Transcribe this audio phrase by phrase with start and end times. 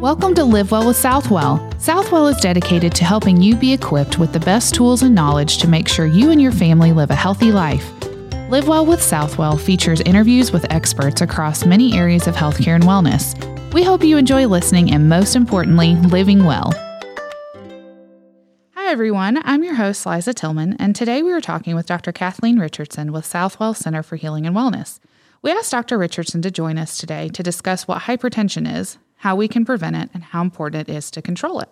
[0.00, 1.70] Welcome to Live Well with Southwell.
[1.78, 5.68] Southwell is dedicated to helping you be equipped with the best tools and knowledge to
[5.68, 7.86] make sure you and your family live a healthy life.
[8.48, 13.36] Live Well with Southwell features interviews with experts across many areas of healthcare and wellness.
[13.74, 16.72] We hope you enjoy listening and, most importantly, living well.
[18.76, 19.42] Hi, everyone.
[19.44, 22.10] I'm your host, Liza Tillman, and today we are talking with Dr.
[22.10, 24.98] Kathleen Richardson with Southwell Center for Healing and Wellness.
[25.42, 25.98] We asked Dr.
[25.98, 30.08] Richardson to join us today to discuss what hypertension is, how we can prevent it,
[30.14, 31.68] and how important it is to control it.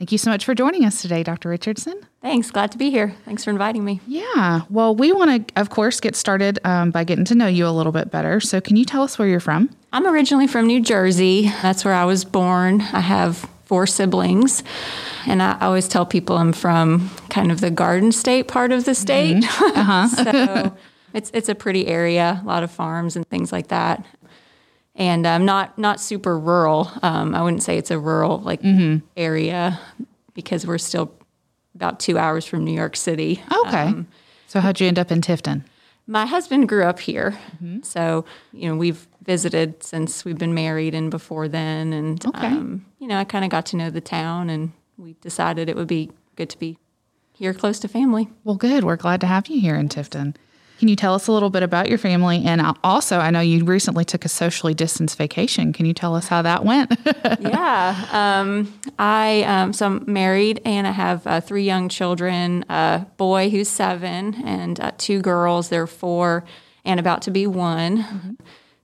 [0.00, 1.48] Thank you so much for joining us today, Dr.
[1.48, 1.94] Richardson.
[2.20, 2.50] Thanks.
[2.50, 3.14] Glad to be here.
[3.24, 4.00] Thanks for inviting me.
[4.08, 4.62] Yeah.
[4.68, 7.70] Well, we want to, of course, get started um, by getting to know you a
[7.70, 8.40] little bit better.
[8.40, 9.70] So, can you tell us where you're from?
[9.92, 11.52] I'm originally from New Jersey.
[11.62, 12.80] That's where I was born.
[12.80, 14.64] I have four siblings.
[15.28, 18.96] And I always tell people I'm from kind of the Garden State part of the
[18.96, 19.44] state.
[19.44, 19.78] Mm-hmm.
[19.78, 20.08] Uh-huh.
[20.72, 20.76] so
[21.14, 24.04] it's it's a pretty area, a lot of farms and things like that
[24.94, 26.90] and um, not not super rural.
[27.02, 29.04] Um, I wouldn't say it's a rural like mm-hmm.
[29.16, 29.78] area
[30.34, 31.12] because we're still
[31.74, 33.42] about two hours from New York City.
[33.66, 33.82] Okay.
[33.82, 34.08] Um,
[34.46, 35.64] so how'd you end up in Tifton?
[36.06, 37.82] My husband grew up here, mm-hmm.
[37.82, 42.48] so you know we've visited since we've been married and before then, and okay.
[42.48, 45.76] Um, you know I kind of got to know the town, and we decided it
[45.76, 46.78] would be good to be
[47.32, 48.28] here close to family.
[48.44, 48.84] Well, good.
[48.84, 50.36] We're glad to have you here in Tifton.
[50.82, 52.42] Can you tell us a little bit about your family?
[52.44, 55.72] And also, I know you recently took a socially distanced vacation.
[55.72, 56.90] Can you tell us how that went?
[57.38, 63.06] yeah, um, I um, so I'm married and I have uh, three young children: a
[63.16, 65.68] boy who's seven and uh, two girls.
[65.68, 66.42] They're four
[66.84, 67.98] and about to be one.
[67.98, 68.32] Mm-hmm.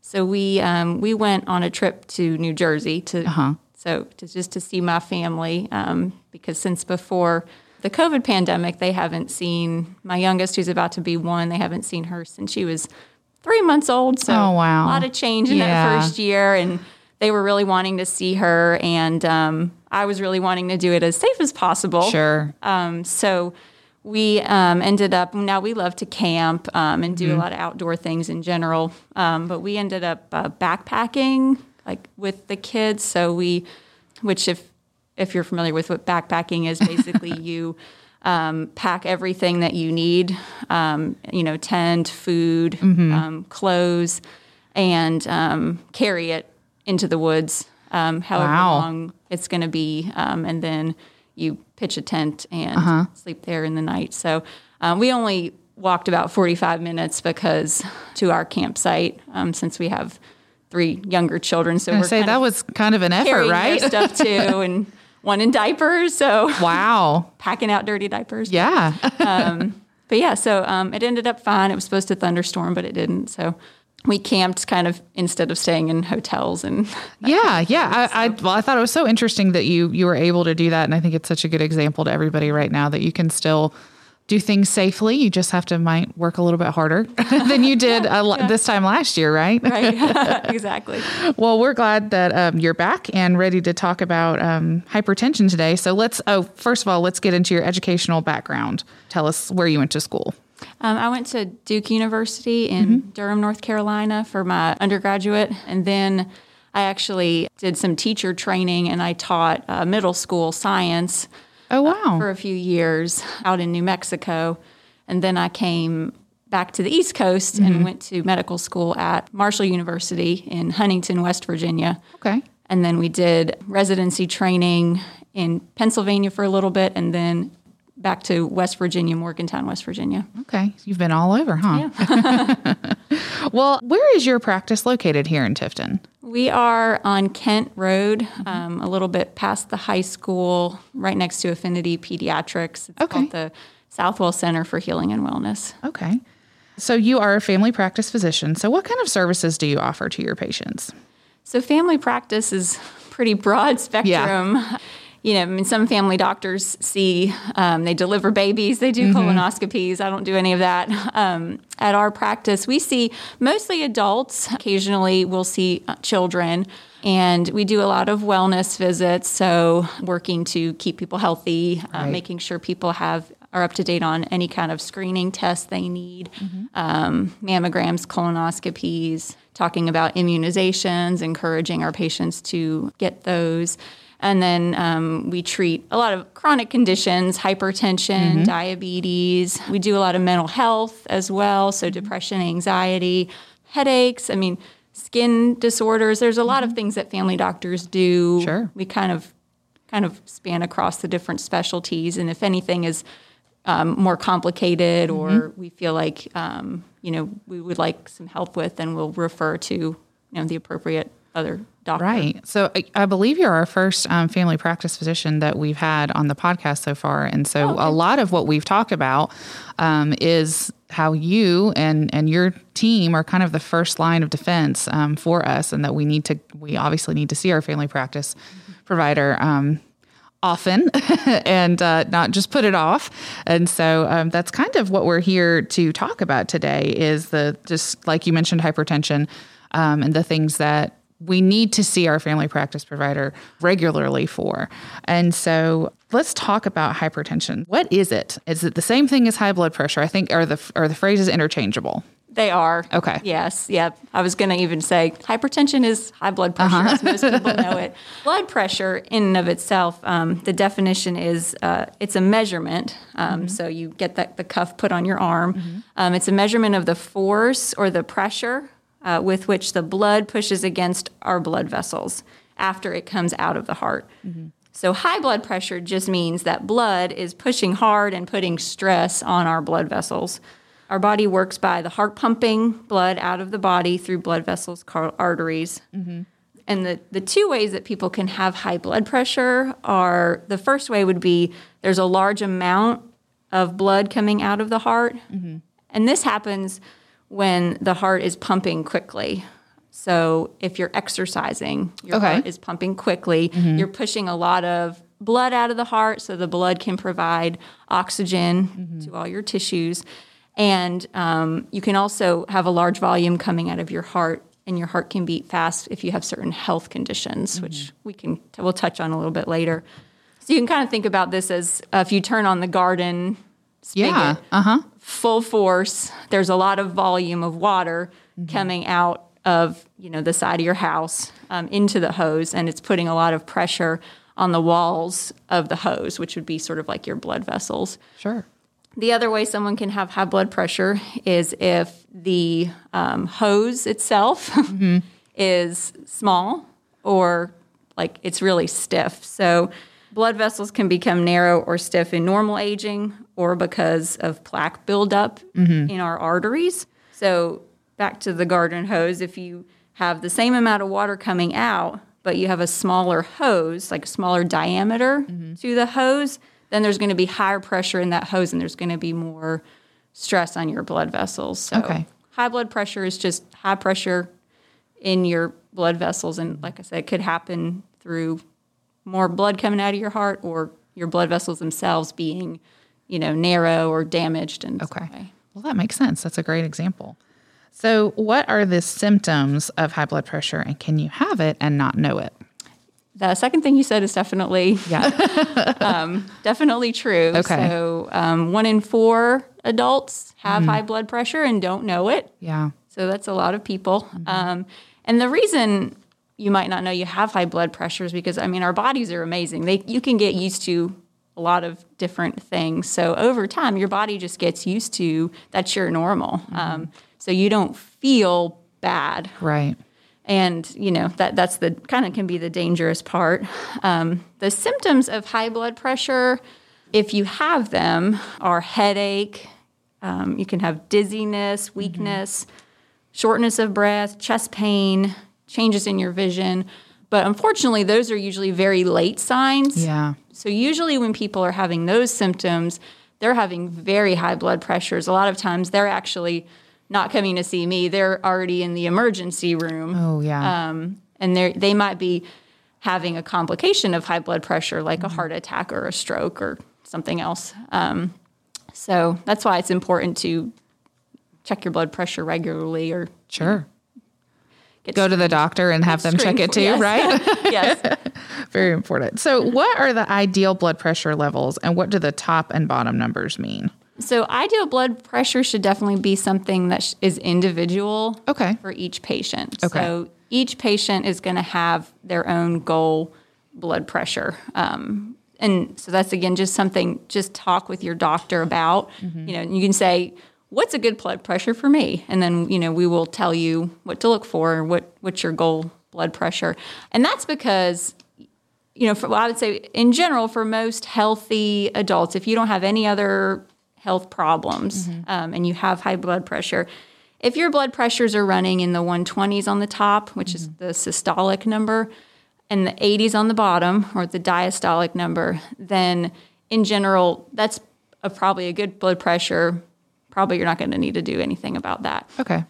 [0.01, 3.55] So we um, we went on a trip to New Jersey to uh-huh.
[3.75, 7.45] so to just to see my family um, because since before
[7.81, 11.85] the COVID pandemic, they haven't seen my youngest, who's about to be one, they haven't
[11.85, 12.89] seen her since she was
[13.43, 14.19] three months old.
[14.19, 14.87] So oh, wow.
[14.87, 15.67] a lot of change in yeah.
[15.67, 16.55] that first year.
[16.55, 16.81] And
[17.20, 18.79] they were really wanting to see her.
[18.83, 22.03] And um, I was really wanting to do it as safe as possible.
[22.11, 22.55] Sure.
[22.62, 23.55] Um, so
[24.03, 27.36] we um, ended up, now we love to camp um, and do mm-hmm.
[27.36, 28.92] a lot of outdoor things in general.
[29.17, 33.05] Um, but we ended up uh, backpacking like with the kids.
[33.05, 33.64] So we,
[34.20, 34.70] which if
[35.18, 37.77] if you're familiar with what backpacking is, basically you
[38.23, 40.36] um, pack everything that you need,
[40.70, 43.12] um, you know, tent, food, mm-hmm.
[43.12, 44.20] um, clothes,
[44.74, 46.51] and um, carry it
[46.86, 48.74] into the woods, um, however wow.
[48.74, 50.95] long it's going to be, um, and then
[51.34, 53.05] you pitch a tent and uh-huh.
[53.14, 54.12] sleep there in the night.
[54.12, 54.42] So
[54.96, 57.84] we only walked about 45 minutes because
[58.14, 59.20] to our campsite,
[59.52, 60.18] since we have
[60.70, 61.78] three younger children.
[61.78, 63.80] So we say that was kind of an effort, right?
[63.80, 64.24] stuff too,
[64.61, 64.90] and
[65.23, 66.14] one in diapers.
[66.14, 68.51] So wow, packing out dirty diapers.
[68.51, 68.95] Yeah.
[69.18, 71.70] um, but yeah, so um, it ended up fine.
[71.70, 73.28] It was supposed to thunderstorm, but it didn't.
[73.28, 73.55] So
[74.07, 76.89] we camped kind of instead of staying in hotels and
[77.20, 80.14] yeah yeah I, I, well i thought it was so interesting that you you were
[80.14, 82.70] able to do that and i think it's such a good example to everybody right
[82.70, 83.74] now that you can still
[84.28, 85.16] do things safely.
[85.16, 88.46] You just have to might work a little bit harder than you did yeah, yeah.
[88.46, 89.61] this time last year, right?
[89.62, 91.00] Right, exactly.
[91.36, 95.74] well, we're glad that um, you're back and ready to talk about um, hypertension today.
[95.74, 96.20] So let's.
[96.27, 98.84] Oh, first of all, let's get into your educational background.
[99.08, 100.34] Tell us where you went to school.
[100.80, 103.10] Um, I went to Duke University in mm-hmm.
[103.10, 106.30] Durham, North Carolina, for my undergraduate, and then.
[106.74, 111.27] I actually did some teacher training and I taught uh, middle school science
[111.70, 112.02] Oh, wow.
[112.05, 114.58] Uh, for a few years out in New Mexico.
[115.06, 116.12] And then I came
[116.48, 117.67] back to the East Coast mm-hmm.
[117.67, 122.01] and went to medical school at Marshall University in Huntington, West Virginia.
[122.17, 122.42] Okay.
[122.67, 125.01] And then we did residency training
[125.34, 127.57] in Pennsylvania for a little bit and then
[127.96, 130.26] back to West Virginia, Morgantown, West Virginia.
[130.43, 130.75] Okay.
[130.84, 131.90] You've been all over, huh?
[131.99, 132.75] Yeah.
[133.53, 136.00] well, where is your practice located here in Tifton?
[136.23, 138.49] We are on Kent Road, mm-hmm.
[138.49, 142.88] um, a little bit past the high school, right next to Affinity Pediatrics.
[142.91, 143.06] It's okay.
[143.06, 143.53] called the
[143.88, 145.75] Southwell Center for Healing and Wellness.
[145.85, 146.20] Okay.
[146.76, 148.55] So you are a family practice physician.
[148.55, 150.93] So what kind of services do you offer to your patients?
[151.44, 152.79] So family practice is
[153.11, 154.56] pretty broad spectrum.
[154.56, 154.78] Yeah
[155.23, 159.19] you know, I mean, some family doctors see um, they deliver babies, they do mm-hmm.
[159.19, 160.00] colonoscopies.
[160.00, 160.88] I don't do any of that.
[161.15, 163.11] Um, at our practice, we see
[163.41, 164.50] mostly adults.
[164.53, 166.67] Occasionally, we'll see uh, children.
[167.05, 171.99] And we do a lot of wellness visits, so working to keep people healthy, uh,
[171.99, 172.11] right.
[172.11, 175.88] making sure people have are up to date on any kind of screening tests they
[175.88, 176.65] need, mm-hmm.
[176.75, 183.79] um, mammograms, colonoscopies, talking about immunizations, encouraging our patients to get those.
[184.20, 188.43] And then um, we treat a lot of chronic conditions, hypertension, mm-hmm.
[188.44, 189.61] diabetes.
[189.70, 193.29] We do a lot of mental health as well, so depression, anxiety,
[193.67, 194.29] headaches.
[194.29, 194.59] I mean,
[194.93, 196.19] skin disorders.
[196.19, 198.43] There's a lot of things that family doctors do.
[198.43, 198.70] Sure.
[198.75, 199.32] We kind of
[199.88, 203.05] kind of span across the different specialties, and if anything is
[203.65, 208.56] um, more complicated or we feel like um, you know we would like some help
[208.56, 209.97] with, then we'll refer to you
[210.32, 212.04] know the appropriate other doctor.
[212.04, 212.46] Right.
[212.46, 216.28] So I, I believe you're our first um, family practice physician that we've had on
[216.28, 219.32] the podcast so far, and so a lot of what we've talked about
[219.78, 224.30] um, is how you and and your team are kind of the first line of
[224.30, 227.62] defense um, for us, and that we need to we obviously need to see our
[227.62, 228.34] family practice
[228.84, 229.36] provider.
[229.40, 229.81] Um,
[230.40, 230.88] often
[231.26, 233.10] and uh, not just put it off
[233.44, 237.56] and so um, that's kind of what we're here to talk about today is the
[237.66, 239.26] just like you mentioned hypertension
[239.72, 244.69] um, and the things that we need to see our family practice provider regularly for.
[245.05, 247.65] And so let's talk about hypertension.
[247.67, 248.38] What is it?
[248.47, 250.00] Is it the same thing as high blood pressure?
[250.00, 252.05] I think are the are the phrases interchangeable?
[252.31, 252.85] They are.
[252.93, 253.20] Okay.
[253.25, 253.69] Yes.
[253.69, 253.99] Yep.
[254.15, 256.91] I was going to even say hypertension is high blood pressure, Uh-huh.
[256.94, 257.94] as most people know it.
[258.23, 262.97] Blood pressure, in and of itself, um, the definition is uh, it's a measurement.
[263.17, 263.49] Um, Mm-hmm.
[263.49, 265.82] So you get that, the cuff put on your arm.
[265.97, 268.70] Um, it's a measurement of the force or the pressure
[269.02, 272.22] uh, with which the blood pushes against our blood vessels
[272.56, 274.08] after it comes out of the heart.
[274.26, 274.48] Mm-hmm.
[274.72, 279.46] So high blood pressure just means that blood is pushing hard and putting stress on
[279.46, 280.40] our blood vessels.
[280.88, 284.82] Our body works by the heart pumping blood out of the body through blood vessels,
[284.82, 285.80] car- arteries.
[286.66, 290.90] And the, the two ways that people can have high blood pressure are the first
[290.90, 293.02] way would be there's a large amount
[293.50, 295.16] of blood coming out of the heart.
[295.90, 296.80] And this happens
[297.28, 299.44] when the heart is pumping quickly.
[299.90, 302.34] So if you're exercising, your Okay.
[302.34, 306.36] heart is pumping quickly, you're pushing a lot of blood out of the heart so
[306.36, 307.58] the blood can provide
[307.88, 310.04] oxygen to all your tissues.
[310.56, 314.78] And um, you can also have a large volume coming out of your heart, and
[314.78, 318.72] your heart can beat fast if you have certain health conditions, which we can we'll
[318.72, 319.84] touch on a little bit later.
[320.40, 322.66] So you can kind of think about this as uh, if you turn on the
[322.66, 323.36] garden
[323.82, 324.36] spigot, Yeah.
[324.52, 324.78] Uh huh.
[325.08, 326.12] Full force.
[326.28, 328.10] There's a lot of volume of water
[328.46, 332.69] coming out of you know the side of your house um, into the hose, and
[332.69, 334.00] it's putting a lot of pressure
[334.37, 337.99] on the walls of the hose, which would be sort of like your blood vessels.
[338.19, 338.46] Sure.
[338.99, 344.56] The other way someone can have high blood pressure is if the um, hose itself
[345.37, 346.66] is small
[347.02, 347.55] or
[347.96, 349.25] like it's really stiff.
[349.25, 349.70] So,
[350.12, 355.38] blood vessels can become narrow or stiff in normal aging or because of plaque buildup
[355.56, 355.88] mm-hmm.
[355.88, 356.88] in our arteries.
[357.12, 357.62] So,
[357.96, 359.64] back to the garden hose, if you
[359.94, 364.05] have the same amount of water coming out, but you have a smaller hose, like
[364.05, 365.55] a smaller diameter mm-hmm.
[365.55, 366.40] to the hose,
[366.70, 369.12] then there's going to be higher pressure in that hose and there's going to be
[369.12, 369.62] more
[370.12, 371.61] stress on your blood vessels.
[371.61, 372.06] So Okay.
[372.31, 374.29] high blood pressure is just high pressure
[375.00, 376.41] in your blood vessels.
[376.41, 378.41] And like I said, it could happen through
[379.05, 382.58] more blood coming out of your heart or your blood vessels themselves being,
[383.08, 384.62] you know, narrow or damaged.
[384.64, 385.32] And Okay.
[385.55, 386.22] Well, that makes sense.
[386.22, 387.16] That's a great example.
[387.72, 391.76] So, what are the symptoms of high blood pressure, and can you have it and
[391.76, 392.32] not know it?
[393.16, 395.10] The second thing you said is definitely Yeah.
[396.43, 397.32] definitely true.
[397.34, 397.69] Okay.
[397.69, 402.32] So um, one in four adults have high blood pressure and don't know it.
[402.40, 402.70] yeah.
[402.88, 404.08] So that's a lot of people.
[404.26, 404.66] Um,
[405.05, 405.96] and the reason
[406.37, 409.12] you might not know you have high blood pressure is because I mean our bodies
[409.12, 409.65] are amazing.
[409.67, 410.94] They you can get used to
[411.38, 412.90] a lot of different things.
[412.90, 416.42] So over time, your body just gets used to that's your normal.
[416.52, 419.76] Um, so you don't feel bad Right.
[420.24, 423.44] and you know that that's the kind of can be the dangerous part
[423.82, 426.38] um, the symptoms of high blood pressure
[426.92, 429.48] if you have them are headache
[430.00, 432.46] um, you can have dizziness weakness
[433.10, 435.12] shortness of breath chest pain
[435.48, 436.64] changes in your vision
[437.10, 440.14] but unfortunately those are usually very late signs Yeah.
[440.38, 442.78] So usually when people are having those symptoms,
[443.18, 445.08] they're having very high blood pressures.
[445.08, 446.46] A lot of times they're actually
[446.88, 447.88] not coming to see me.
[447.88, 449.96] They're already in the emergency room.
[449.96, 450.68] Oh, yeah.
[450.68, 452.22] Um, and they they might be
[452.78, 456.56] having a complication of high blood pressure like a heart attack or a stroke or
[456.84, 457.52] something else.
[457.72, 458.14] Um,
[458.72, 460.52] so that's why it's important to
[461.42, 463.66] check your blood pressure regularly or sure.
[464.94, 466.81] Go to the doctor and have them check it too, yes.
[466.81, 467.20] right?
[467.44, 467.99] yes.
[468.51, 469.20] Very important.
[469.20, 472.97] So, what are the ideal blood pressure levels, and what do the top and bottom
[472.97, 473.70] numbers mean?
[474.01, 478.56] So ideal blood pressure should definitely be something that sh- is individual Okay.
[478.63, 479.63] for each patient.
[479.63, 479.79] Okay.
[479.81, 483.13] So each patient is going to have their own goal
[483.55, 484.37] blood pressure.
[484.55, 488.91] Um, and so that's again just something just talk with your doctor about.
[489.01, 489.29] Mm-hmm.
[489.29, 490.15] You know, you can say
[490.50, 492.05] what's a good blood pressure for me?
[492.08, 495.32] And then, you know, we will tell you what to look for, what what's your
[495.32, 496.56] goal blood pressure.
[496.93, 497.94] And that's because
[498.78, 502.36] you know, for, well, I would say in general, for most healthy adults, if you
[502.36, 503.44] don't have any other
[503.76, 505.10] health problems mm-hmm.
[505.10, 506.67] um, and you have high blood pressure,
[507.19, 510.36] if your blood pressures are running in the 120s on the top, which mm-hmm.
[510.36, 511.90] is the systolic number,
[512.49, 516.12] and the 80s on the bottom, or the diastolic number, then
[516.49, 517.61] in general, that's
[518.02, 519.61] a, probably a good blood pressure.
[520.11, 522.09] Probably you're not going to need to do anything about that.
[522.19, 522.45] Okay.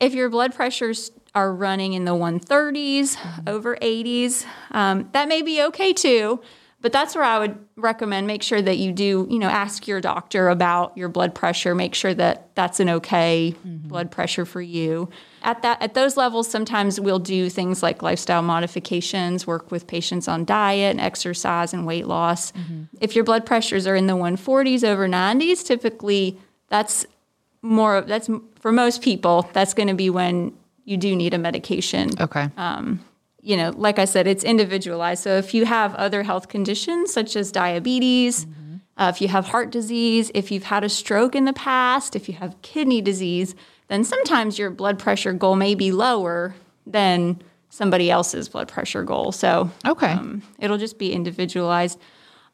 [0.00, 3.48] If your blood pressures are running in the 130s, mm-hmm.
[3.48, 6.40] over 80s, um, that may be okay too.
[6.84, 10.02] But that's where I would recommend make sure that you do, you know, ask your
[10.02, 11.74] doctor about your blood pressure.
[11.74, 13.88] Make sure that that's an okay mm-hmm.
[13.88, 15.08] blood pressure for you.
[15.44, 20.28] At that, at those levels, sometimes we'll do things like lifestyle modifications, work with patients
[20.28, 22.52] on diet and exercise and weight loss.
[22.52, 22.82] Mm-hmm.
[23.00, 27.06] If your blood pressures are in the 140s over 90s, typically that's
[27.62, 28.02] more.
[28.02, 28.28] That's
[28.60, 29.48] for most people.
[29.52, 32.10] That's going to be when you do need a medication.
[32.20, 32.48] Okay.
[32.56, 33.00] Um,
[33.40, 35.22] you know, like I said, it's individualized.
[35.22, 38.76] So if you have other health conditions such as diabetes, mm-hmm.
[38.96, 42.28] uh, if you have heart disease, if you've had a stroke in the past, if
[42.28, 43.54] you have kidney disease,
[43.88, 46.54] then sometimes your blood pressure goal may be lower
[46.86, 49.32] than somebody else's blood pressure goal.
[49.32, 51.98] So okay, um, it'll just be individualized.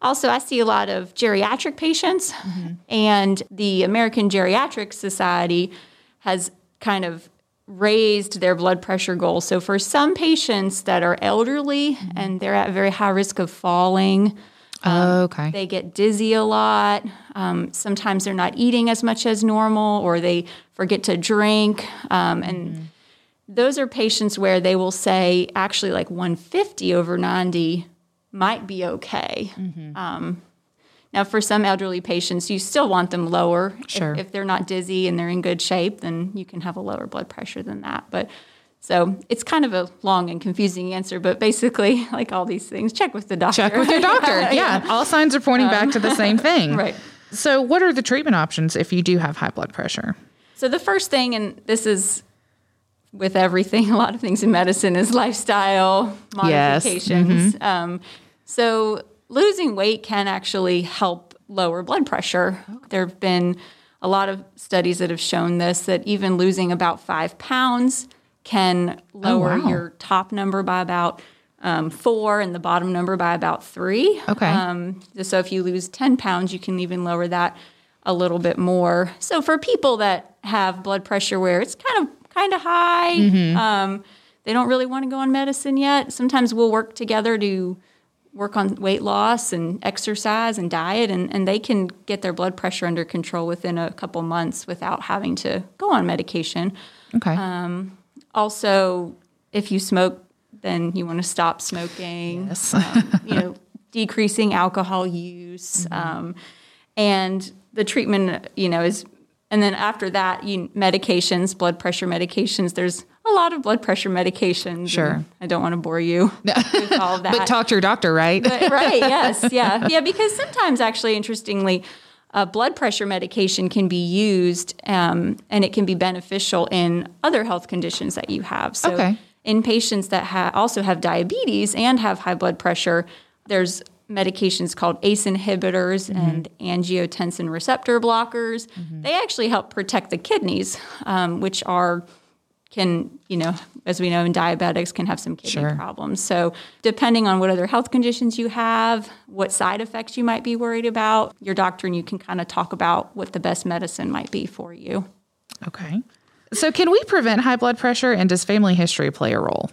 [0.02, 2.74] Also, I see a lot of geriatric patients, mm-hmm.
[2.88, 5.72] and the American Geriatric Society
[6.20, 7.28] has kind of
[7.66, 9.40] raised their blood pressure goal.
[9.40, 12.10] So for some patients that are elderly mm-hmm.
[12.16, 14.36] and they're at very high risk of falling,
[14.82, 15.50] um, okay.
[15.50, 17.04] They get dizzy a lot.
[17.34, 21.86] Um, sometimes they're not eating as much as normal, or they forget to drink.
[22.10, 22.82] Um, and mm-hmm.
[23.48, 27.86] those are patients where they will say, actually, like 150 over 90
[28.32, 29.52] might be okay.
[29.56, 29.96] Mm-hmm.
[29.96, 30.42] Um,
[31.12, 33.76] now, for some elderly patients, you still want them lower.
[33.88, 34.12] Sure.
[34.12, 36.80] If, if, they're not dizzy and they're in good shape, then you can have a
[36.80, 38.04] lower blood pressure than that.
[38.10, 38.30] But
[38.80, 42.92] so it's kind of a long and confusing answer, but basically, like all these things,
[42.92, 43.62] check with the doctor.
[43.62, 44.40] Check with your doctor.
[44.40, 44.52] yeah.
[44.52, 44.86] yeah.
[44.88, 46.76] All signs are pointing um, back to the same thing.
[46.76, 46.94] right.
[47.32, 50.16] So, what are the treatment options if you do have high blood pressure?
[50.56, 52.24] So, the first thing, and this is
[53.12, 57.54] with everything, a lot of things in medicine, is lifestyle modifications.
[57.54, 57.54] Yes.
[57.54, 57.62] Mm-hmm.
[57.62, 58.00] Um,
[58.44, 62.58] so, losing weight can actually help lower blood pressure.
[62.90, 63.56] There have been
[64.02, 68.08] a lot of studies that have shown this that even losing about five pounds
[68.44, 69.68] can lower oh, wow.
[69.68, 71.20] your top number by about
[71.60, 74.20] um, four and the bottom number by about three.
[74.28, 74.46] Okay.
[74.46, 77.56] Um, so if you lose 10 pounds, you can even lower that
[78.04, 79.12] a little bit more.
[79.18, 83.56] So for people that have blood pressure where it's kind of kind of high, mm-hmm.
[83.56, 84.04] um,
[84.44, 86.12] they don't really want to go on medicine yet.
[86.12, 87.76] Sometimes we'll work together to
[88.32, 92.56] work on weight loss and exercise and diet, and, and they can get their blood
[92.56, 96.72] pressure under control within a couple months without having to go on medication.
[97.14, 97.34] Okay.
[97.34, 97.98] Um,
[98.34, 99.16] also,
[99.52, 100.24] if you smoke,
[100.62, 102.46] then you want to stop smoking.
[102.46, 102.74] Yes.
[102.74, 103.54] um, you know,
[103.90, 105.94] decreasing alcohol use, mm-hmm.
[105.94, 106.34] um,
[106.96, 109.04] and the treatment, you know, is.
[109.50, 112.74] And then after that, you medications, blood pressure medications.
[112.74, 114.88] There's a lot of blood pressure medications.
[114.88, 115.24] Sure.
[115.40, 117.36] I don't want to bore you with all that.
[117.36, 118.42] but talk to your doctor, right?
[118.42, 118.98] but, right.
[119.00, 119.44] Yes.
[119.52, 119.88] Yeah.
[119.88, 120.00] Yeah.
[120.00, 121.82] Because sometimes, actually, interestingly,
[122.32, 127.42] uh, blood pressure medication can be used um, and it can be beneficial in other
[127.42, 128.76] health conditions that you have.
[128.76, 129.18] So, okay.
[129.42, 133.04] in patients that ha- also have diabetes and have high blood pressure,
[133.46, 136.18] there's medications called ACE inhibitors mm-hmm.
[136.18, 138.66] and angiotensin receptor blockers.
[138.68, 139.02] Mm-hmm.
[139.02, 142.04] They actually help protect the kidneys, um, which are
[142.70, 145.74] can, you know, as we know in diabetics, can have some kidney sure.
[145.74, 146.22] problems.
[146.22, 146.52] So,
[146.82, 150.86] depending on what other health conditions you have, what side effects you might be worried
[150.86, 154.30] about, your doctor and you can kind of talk about what the best medicine might
[154.30, 155.04] be for you.
[155.66, 156.00] Okay.
[156.52, 159.70] So, can we prevent high blood pressure and does family history play a role?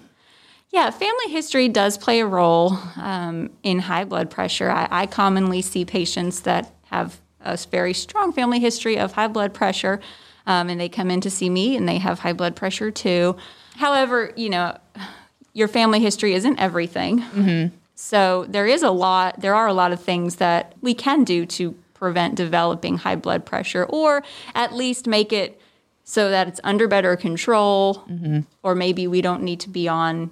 [0.71, 4.69] Yeah, family history does play a role um, in high blood pressure.
[4.69, 9.53] I, I commonly see patients that have a very strong family history of high blood
[9.53, 10.01] pressure
[10.45, 13.36] um, and they come in to see me and they have high blood pressure too.
[13.75, 14.77] However, you know,
[15.53, 17.19] your family history isn't everything.
[17.21, 17.75] Mm-hmm.
[17.95, 21.45] So there is a lot, there are a lot of things that we can do
[21.47, 25.59] to prevent developing high blood pressure or at least make it
[26.03, 28.41] so that it's under better control mm-hmm.
[28.63, 30.29] or maybe we don't need to be on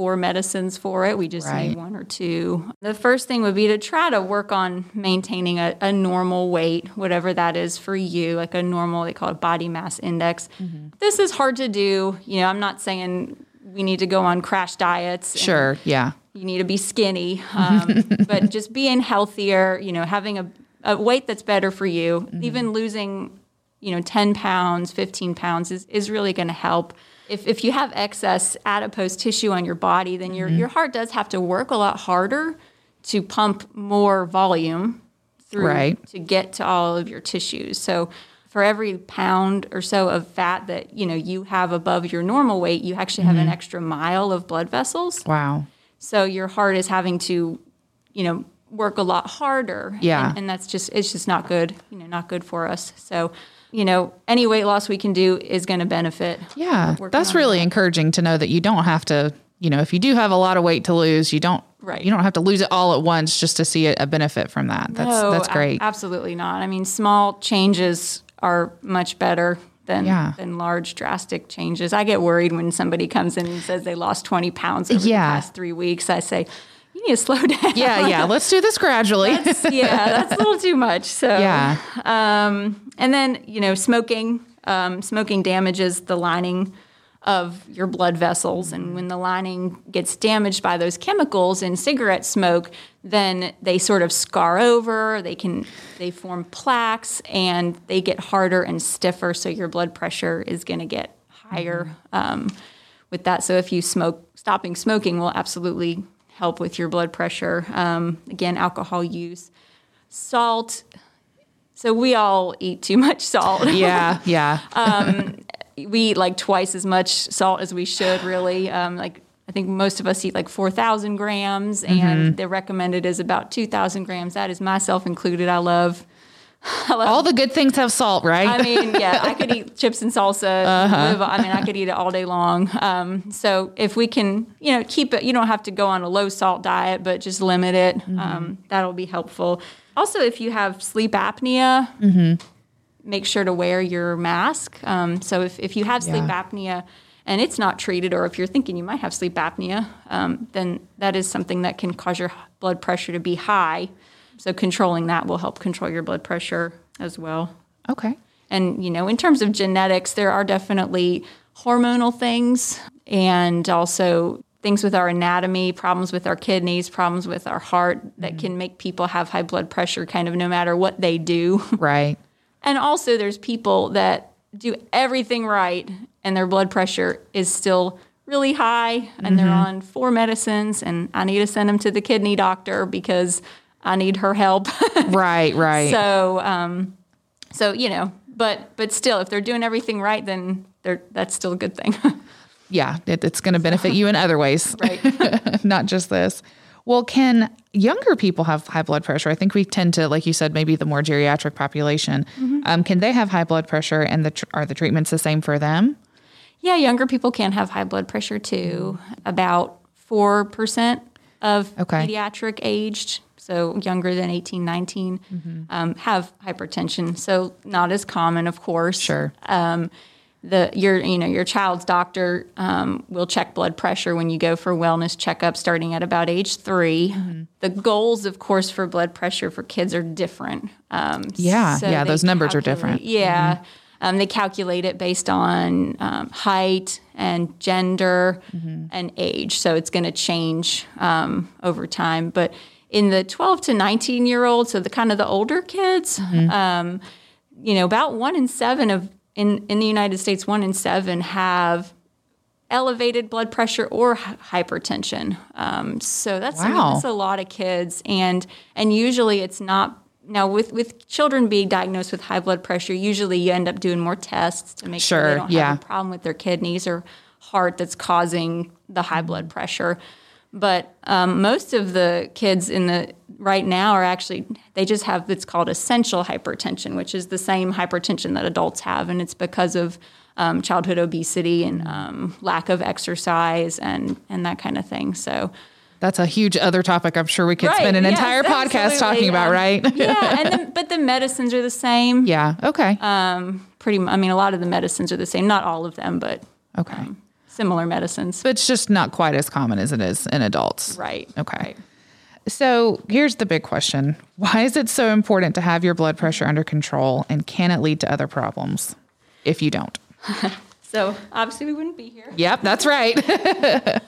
[0.00, 1.18] four medicines for it.
[1.18, 1.68] We just right.
[1.68, 2.72] need one or two.
[2.80, 6.88] The first thing would be to try to work on maintaining a, a, normal weight,
[6.96, 10.48] whatever that is for you, like a normal, they call it body mass index.
[10.58, 10.96] Mm-hmm.
[11.00, 12.18] This is hard to do.
[12.24, 15.38] You know, I'm not saying we need to go on crash diets.
[15.38, 16.12] Sure, yeah.
[16.32, 20.50] You need to be skinny, um, but just being healthier, you know, having a,
[20.82, 22.42] a weight that's better for you, mm-hmm.
[22.42, 23.38] even losing
[23.80, 26.94] you know, 10 pounds, 15 pounds is, is really going to help.
[27.30, 31.12] If, if you have excess adipose tissue on your body, then your, your heart does
[31.12, 32.58] have to work a lot harder
[33.04, 35.00] to pump more volume
[35.48, 36.06] through Right.
[36.08, 37.78] to get to all of your tissues.
[37.78, 38.10] So
[38.48, 42.60] for every pound or so of fat that you know you have above your normal
[42.60, 43.52] weight, you actually have an Mm-hmm.
[43.52, 45.24] extra mile of blood vessels.
[45.24, 45.66] Wow.
[45.98, 47.60] So your heart is having to,
[48.12, 49.96] you know, work a lot harder.
[50.00, 50.30] Yeah.
[50.30, 52.92] And, and that's just it's just not good, you know, not good for us.
[52.96, 53.30] So,
[53.72, 56.40] you know, any weight loss we can do is going to benefit.
[56.56, 56.96] Yeah.
[57.12, 60.14] That's really encouraging to know that you don't have to, you know, if you do
[60.14, 62.02] have a lot of weight to lose, you don't Right.
[62.04, 64.66] you don't have to lose it all at once just to see a, benefit from
[64.66, 64.88] that.
[64.92, 65.78] That's No, that's great.
[65.80, 66.62] absolutely not.
[66.62, 70.34] I mean, small changes are much better than Yeah.
[70.36, 71.92] than large drastic changes.
[71.94, 75.26] I get worried when somebody comes in and says they lost 20 pounds over Yeah.
[75.30, 76.10] the past 3 weeks.
[76.10, 76.46] I say,
[76.94, 77.76] you need to slow down.
[77.76, 78.24] yeah, yeah.
[78.24, 79.30] Let's do this gradually.
[79.32, 81.04] yeah, that's a little too much.
[81.04, 81.76] So yeah.
[82.04, 84.44] Um, and then, you know, smoking.
[84.64, 86.74] Um, smoking damages the lining
[87.22, 88.72] of your blood vessels.
[88.72, 92.70] And when the lining gets damaged by those chemicals in cigarette smoke,
[93.04, 95.66] then they sort of scar over, they can
[95.98, 100.86] they form plaques and they get harder and stiffer, so your blood pressure is gonna
[100.86, 102.48] get higher um,
[103.10, 103.44] with that.
[103.44, 106.02] So if you smoke, stopping smoking will absolutely
[106.40, 107.66] help with your blood pressure.
[107.74, 109.50] Um, again, alcohol use.
[110.08, 110.82] Salt.
[111.74, 113.68] So we all eat too much salt.
[113.72, 114.60] Yeah, yeah.
[115.76, 118.70] we eat like twice as much salt as we should, really.
[118.70, 123.20] Um, like I think most of us eat like 4,000 grams, and the recommended is
[123.20, 124.32] about 2,000 grams.
[124.32, 125.48] That is myself included.
[125.48, 126.06] I love.
[126.90, 128.48] all the good things have salt, right?
[128.48, 130.90] I mean, yeah, I could eat chips and salsa.
[130.90, 132.68] Live, I mean, I could eat it all day long.
[132.82, 136.02] Um, so if we can, you know, keep it, you don't have to go on
[136.02, 137.96] a low salt diet, but just limit it.
[138.18, 139.62] Um, that'll be helpful.
[139.96, 141.88] Also, if you have sleep apnea,
[143.04, 144.78] make sure to wear your mask.
[144.84, 146.42] Um, so if, if you have sleep Yeah.
[146.42, 146.84] apnea
[147.26, 150.80] and it's not treated, or if you're thinking you might have sleep apnea, um, then
[150.98, 153.88] that is something that can cause your blood pressure to be high.
[154.40, 157.54] So controlling that will help control your blood pressure as well.
[157.90, 158.16] okay.
[158.48, 161.24] And, you know, in terms of genetics, there are definitely
[161.58, 167.58] hormonal things and also things with our anatomy, problems with our kidneys, problems with our
[167.58, 168.38] heart that mm-hmm.
[168.40, 171.62] can make people have high blood pressure kind of no matter what they do.
[171.78, 172.18] Right.
[172.62, 175.88] And also, there's people that do everything right
[176.24, 179.76] and their blood pressure is still really high and they're mm-hmm.
[179.76, 183.42] on four medicines, and I need to send them to the kidney doctor because
[183.82, 184.68] I need her help.
[185.08, 185.90] Right, right.
[185.90, 186.96] so, um,
[187.52, 191.52] so you know, but but still, if they're doing everything right, then they're that's still
[191.52, 191.94] a good thing,
[192.70, 195.64] yeah, it, it's going to benefit you in other ways, right?
[195.64, 196.42] not just this.
[196.84, 199.30] Well, can younger people have high blood pressure?
[199.30, 202.24] I think we tend to, like you said, maybe the more geriatric population.
[202.64, 205.40] Um, can they have high blood pressure, and the tr- are the treatments the same
[205.40, 205.96] for them?
[206.62, 208.98] yeah, younger people can have high blood pressure too.
[209.24, 211.02] About four percent
[211.42, 212.06] of Okay.
[212.06, 217.18] pediatric aged, so younger than 18, 19, um, have hypertension.
[217.18, 219.00] So not as common, of course.
[219.00, 219.32] Sure.
[219.46, 219.90] Um,
[220.42, 224.56] the your you know your child's doctor um, will check blood pressure when you go
[224.56, 229.50] for wellness checkup starting at about age 3 The goals, of course, for blood pressure
[229.50, 230.70] for kids are different.
[230.90, 233.00] Um, Yeah, yeah, those numbers are different.
[233.02, 233.10] Mm-hmm.
[233.10, 233.64] Yeah.
[234.00, 238.86] Um, they calculate it based on um, height and gender Mm-hmm.
[238.92, 239.58] and age.
[239.58, 242.30] So it's going to change um, over time.
[242.30, 242.54] But
[242.90, 246.50] in the 12 to 19 year olds, so the kind of the older kids, Mm-hmm.
[246.50, 247.00] um,
[247.62, 251.20] you know, about one in seven of in, in the United States, one in seven
[251.20, 251.92] have
[252.70, 255.36] elevated blood pressure or hy- hypertension.
[255.54, 256.92] Um, so that's, I mean, Wow.
[256.94, 259.96] that's a lot of kids, and and usually it's not.
[260.22, 263.98] Now, with, with children being diagnosed with high blood pressure, usually you end up doing
[263.98, 265.68] more tests to make sure, Sure, they don't yeah.
[265.70, 267.02] have a problem with their kidneys or
[267.40, 269.98] heart that's causing the high blood pressure.
[270.52, 275.28] But um, most of the kids in the right now are actually they just have
[275.28, 279.76] what's called essential hypertension, which is the same hypertension that adults have, and it's because
[279.76, 279.98] of
[280.36, 285.14] um, childhood obesity and um, lack of exercise and and that kind of thing.
[285.14, 285.50] So.
[286.00, 287.18] That's a huge other topic.
[287.18, 289.84] I'm sure we could Right, spend an yes, entire podcast talking about, um, right?
[289.96, 292.24] yeah, and then, but the medicines are the same.
[292.24, 292.54] yeah.
[292.62, 292.96] Okay.
[293.02, 293.98] Um, pretty.
[293.98, 295.46] I mean, a lot of the medicines are the same.
[295.46, 296.42] Not all of them, but
[296.78, 297.04] okay.
[297.60, 298.42] Similar medicines.
[298.42, 300.96] but it's just not quite as common as it is in adults.
[300.96, 301.28] Right.
[301.36, 301.74] Okay.
[302.48, 306.46] So here's the big question Why is it so important to have your blood pressure
[306.46, 307.26] under control?
[307.28, 308.96] And can it lead to other problems
[309.44, 309.98] if you don't?
[310.92, 312.32] So obviously we wouldn't be here.
[312.36, 313.14] Yep, that's right.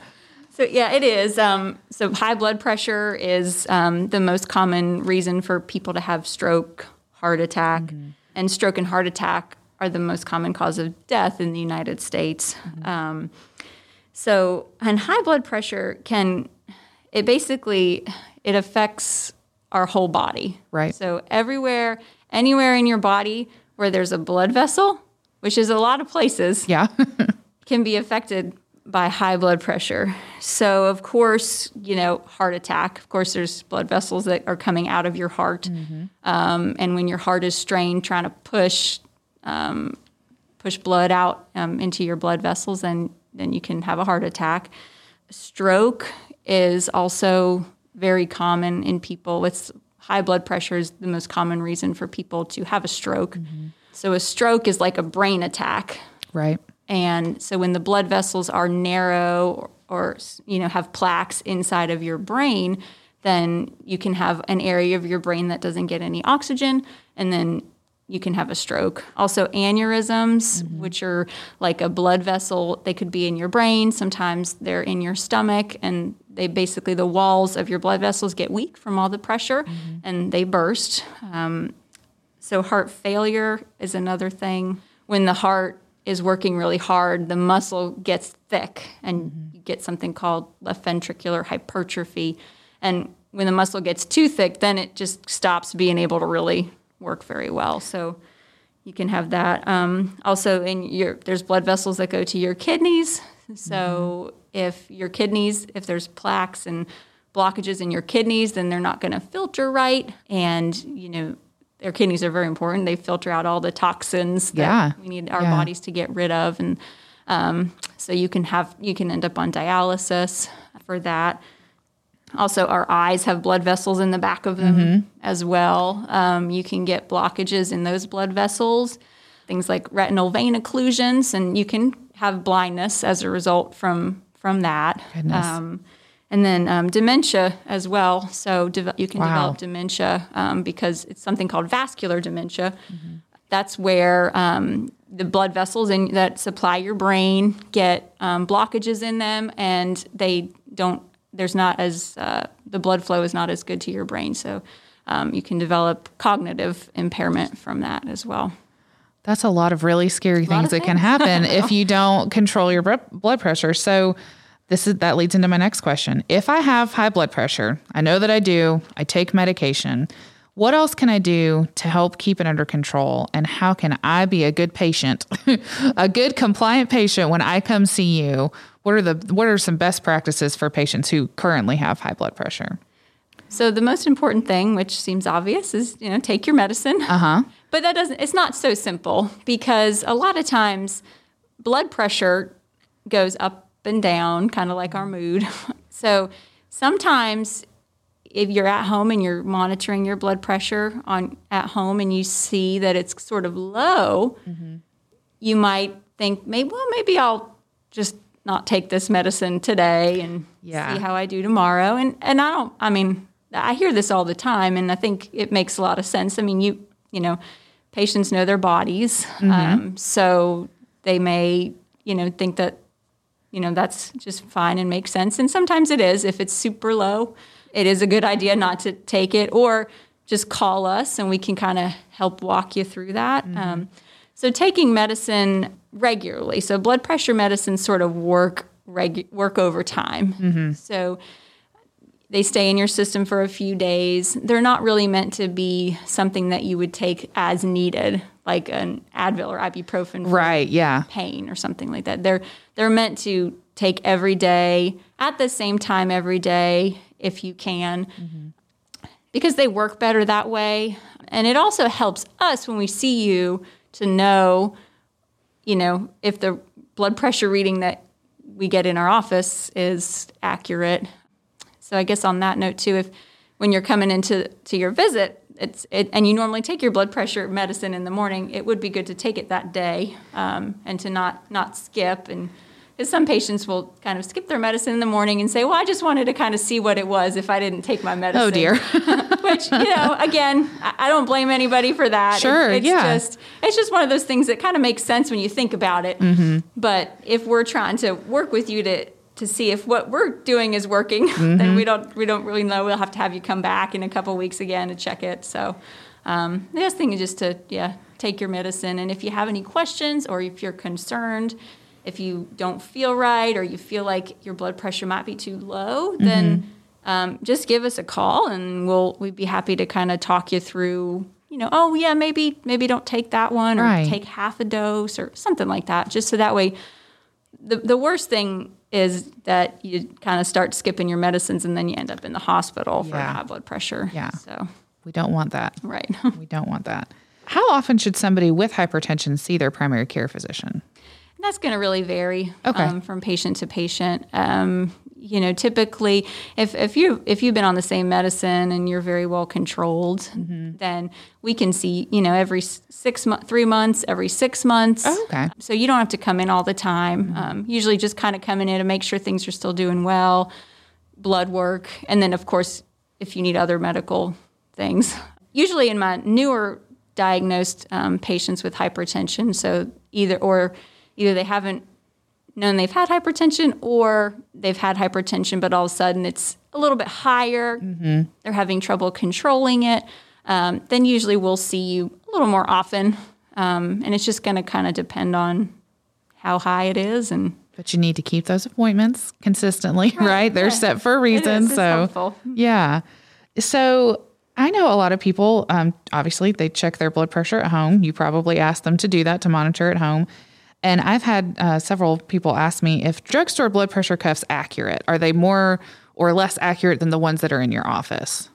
[0.54, 1.38] So yeah, it is.
[1.38, 6.26] Um, so high blood pressure is um, the most common reason for people to have
[6.26, 7.94] stroke, heart attack,
[8.34, 12.00] and stroke and heart attack are the most common cause of death in the United
[12.00, 12.54] States.
[12.84, 13.30] Um,
[14.12, 16.48] so, and high blood pressure can,
[17.10, 18.06] it basically,
[18.44, 19.32] it affects
[19.72, 20.60] our whole body.
[20.70, 20.94] Right.
[20.94, 21.98] So everywhere,
[22.30, 25.00] anywhere in your body where there's a blood vessel,
[25.40, 26.86] which is a lot of places, Yeah.
[27.66, 28.52] can be affected
[28.86, 30.14] by high blood pressure.
[30.38, 32.98] So, of course, you know, heart attack.
[32.98, 35.68] Of course, there's blood vessels that are coming out of your heart,
[36.24, 38.98] um, and when your heart is strained, trying to push
[39.44, 39.94] um,
[40.58, 44.24] push blood out um, into your blood vessels, then then you can have a heart
[44.24, 44.70] attack.
[45.30, 46.06] Stroke
[46.44, 50.76] is also very common in people with high blood pressure.
[50.76, 53.38] Is the most common reason for people to have a stroke.
[53.92, 56.00] So, a stroke is like a brain attack.
[56.32, 56.58] right.
[56.88, 61.90] And so when the blood vessels are narrow or, or, you know have plaques inside
[61.90, 62.82] of your brain,
[63.22, 66.84] then you can have an area of your brain that doesn't get any oxygen
[67.16, 67.62] and then
[68.12, 69.02] you can have a stroke.
[69.16, 70.78] Also aneurysms, mm-hmm.
[70.78, 71.26] which are
[71.60, 75.76] like a blood vessel, they could be in your brain, sometimes they're in your stomach
[75.80, 79.62] and they basically the walls of your blood vessels get weak from all the pressure
[79.62, 79.98] mm-hmm.
[80.04, 81.04] and they burst.
[81.22, 81.74] Um,
[82.38, 84.82] so heart failure is another thing.
[85.06, 89.56] When the heart is working really hard, the muscle gets thick and mm-hmm.
[89.56, 92.36] you get something called left ventricular hypertrophy.
[92.82, 96.70] And when the muscle gets too thick, then it just stops being able to really
[97.02, 97.80] work very well.
[97.80, 98.16] So
[98.84, 99.66] you can have that.
[99.68, 103.20] Um, also, in your there's blood vessels that go to your kidneys.
[103.54, 106.86] So if your kidneys, if there's plaques and
[107.34, 111.36] blockages in your kidneys, then they're not going to filter right, and you know
[111.78, 112.86] their kidneys are very important.
[112.86, 114.92] They filter out all the toxins that Yeah.
[115.00, 115.50] we need our Yeah.
[115.50, 116.78] bodies to get rid of, and
[117.26, 120.48] um, so you can have you can end up on dialysis
[120.86, 121.42] for that.
[122.36, 126.04] Also, our eyes have blood vessels in the back of them as well.
[126.08, 128.98] Um, you can get blockages in those blood vessels,
[129.46, 134.62] things like retinal vein occlusions, and you can have blindness as a result from from
[134.62, 135.00] that.
[135.56, 135.80] Um,
[136.30, 138.26] and then um, dementia as well.
[138.28, 139.26] So deve- you can Wow.
[139.28, 142.72] develop dementia um, because it's something called vascular dementia.
[143.50, 149.18] That's where um, the blood vessels in, that supply your brain get um, blockages in
[149.18, 151.02] them, and they don't.
[151.32, 154.62] There's not as uh, the blood flow is not as good to your brain, so
[155.06, 158.52] um, you can develop cognitive impairment from that as well.
[159.24, 162.72] That's a lot of really scary things of that can happen if you don't control
[162.72, 163.72] your blood pressure.
[163.72, 164.16] So
[164.68, 166.24] this is that leads into my next question.
[166.28, 168.80] If I have high blood pressure, I know that I do.
[168.96, 170.08] I take medication.
[170.54, 173.28] What else can I do to help keep it under control?
[173.32, 175.24] And how can I be a good patient,
[175.96, 178.50] a good compliant patient when I come see you?
[178.82, 182.34] What are the what are some best practices for patients who currently have high blood
[182.36, 182.78] pressure?
[183.48, 187.00] So the most important thing, which seems obvious, is you know take your medicine.
[187.02, 187.42] Uh huh.
[187.70, 188.20] But that doesn't.
[188.20, 191.02] It's not so simple because a lot of times
[191.58, 192.56] blood pressure
[193.08, 195.46] goes up and down, kind of like our mood.
[195.94, 196.30] So
[196.68, 197.64] sometimes
[198.24, 202.24] if you're at home and you're monitoring your blood pressure on at home and you
[202.24, 204.36] see that it's sort of low,
[205.38, 207.56] you might think maybe well maybe I'll
[207.90, 210.94] just not take this medicine today and Yeah.
[210.94, 211.96] see how I do tomorrow.
[211.96, 212.72] And and I don't.
[212.80, 215.98] I mean, I hear this all the time, and I think it makes a lot
[215.98, 216.38] of sense.
[216.38, 216.78] I mean, you
[217.10, 217.38] you know,
[217.92, 220.68] patients know their bodies, um, so
[221.02, 221.72] they may
[222.04, 222.78] you know think that
[223.50, 225.38] you know that's just fine and makes sense.
[225.38, 227.34] And sometimes it is if it's super low,
[227.72, 229.88] it is a good idea not to take it or
[230.26, 233.44] just call us and we can kind of help walk you through that.
[233.56, 233.88] Um,
[234.34, 240.34] so taking medicine regularly, so blood pressure medicines sort of work regu- work over time.
[240.34, 240.72] Mm-hmm.
[240.72, 241.18] So
[242.30, 244.34] they stay in your system for a few days.
[244.42, 249.04] They're not really meant to be something that you would take as needed, like an
[249.14, 250.66] Advil or ibuprofen for Right.
[250.66, 251.04] Yeah.
[251.08, 252.22] pain or something like that.
[252.22, 252.40] They're
[252.74, 258.06] they're meant to take every day at the same time every day if you can.
[258.06, 258.48] Mm-hmm.
[259.30, 260.98] Because they work better that way.
[261.28, 264.76] And it also helps us when we see you to know,
[265.64, 266.60] you know, if the
[266.94, 268.04] blood pressure reading that
[268.54, 271.06] we get in our office is accurate.
[271.80, 273.10] So I guess on that note too, if
[273.58, 277.12] when you're coming into to your visit, it's it, and you normally take your blood
[277.12, 280.80] pressure medicine in the morning, it would be good to take it that day um,
[280.84, 282.28] and to not not skip.
[282.28, 282.50] And
[282.96, 285.74] because some patients will kind of skip their medicine in the morning and say, "Well,
[285.74, 288.14] I just wanted to kind of see what it was if I didn't take my
[288.14, 288.76] medicine." Oh dear.
[289.42, 292.36] Which you know, again, I don't blame anybody for that.
[292.36, 293.14] It- Sure, it's yeah.
[293.14, 295.72] just it's just one of those things that kind of makes sense when you think
[295.72, 296.18] about it.
[296.18, 296.58] Mm-hmm.
[296.76, 300.74] But if we're trying to work with you to to see if what we're doing
[300.74, 301.56] is working, Mm-hmm.
[301.56, 302.84] then we don't we don't really know.
[302.84, 305.44] We'll have to have you come back in a couple weeks again to check it.
[305.44, 305.74] So,
[306.24, 309.48] Um, the best thing is just to yeah take your medicine, and if you have
[309.48, 311.56] any questions or if you're concerned,
[312.04, 315.56] if you don't feel right or you feel like your blood pressure might be too
[315.58, 316.68] low, then
[317.04, 320.52] um, just give us a call, and we'll we'd be happy to kind of talk
[320.52, 321.26] you through.
[321.48, 324.08] You know, oh yeah, maybe maybe don't take that one or Right.
[324.08, 326.74] take half a dose or something like that, just so that way
[327.64, 331.88] the, the worst thing is that you kind of start skipping your medicines and then
[331.88, 333.32] you end up in the hospital for Yeah.
[333.34, 334.10] high blood pressure.
[334.12, 334.30] Yeah.
[334.30, 334.66] So,
[335.04, 335.78] We don't want that.
[335.82, 336.10] right.
[336.38, 337.12] We don't want that.
[337.44, 340.82] How often should somebody with hypertension see their primary care physician?
[341.42, 342.82] That's going to really vary Okay.
[342.84, 344.26] um, from patient to patient.
[344.32, 346.26] Um, you know, typically,
[346.56, 350.20] if, if you if you've been on the same medicine and you're very well controlled,
[350.20, 350.76] Mm-hmm.
[350.78, 351.10] then
[351.42, 355.04] we can see you know every six months, three months, every six months.
[355.06, 355.48] Oh, okay.
[355.60, 357.36] So you don't have to come in all the time.
[357.36, 360.50] Um, usually, just kind of coming in to make sure things are still doing well,
[361.16, 362.82] blood work, and then of course,
[363.20, 364.34] if you need other medical
[364.72, 365.14] things.
[365.52, 366.80] Usually, in my newer
[367.14, 370.74] diagnosed um, patients with hypertension, so either or
[371.16, 371.86] either they haven't
[372.54, 376.78] known they've had hypertension or they've had hypertension, but all of a sudden it's a
[376.78, 377.78] little bit higher.
[378.42, 380.02] They're having trouble controlling it.
[380.44, 383.16] Um, then usually we'll see you a little more often,
[383.56, 385.72] um, and it's just going to kind of depend on
[386.34, 390.52] how high it is and But you need to keep those appointments consistently, right?
[390.52, 390.70] They're yeah.
[390.70, 391.68] set for a reason.
[391.68, 392.36] so, helpful.
[392.54, 393.02] yeah.
[393.58, 394.22] So,
[394.56, 398.02] I know a lot of people, um, obviously, they check their blood pressure at home.
[398.02, 400.26] You probably ask them to do that to monitor at home.
[400.82, 405.02] And I've had uh, several people ask me if drugstore blood pressure cuffs accurate.
[405.06, 405.80] Are they more
[406.14, 408.48] or less accurate than the ones that are in your office?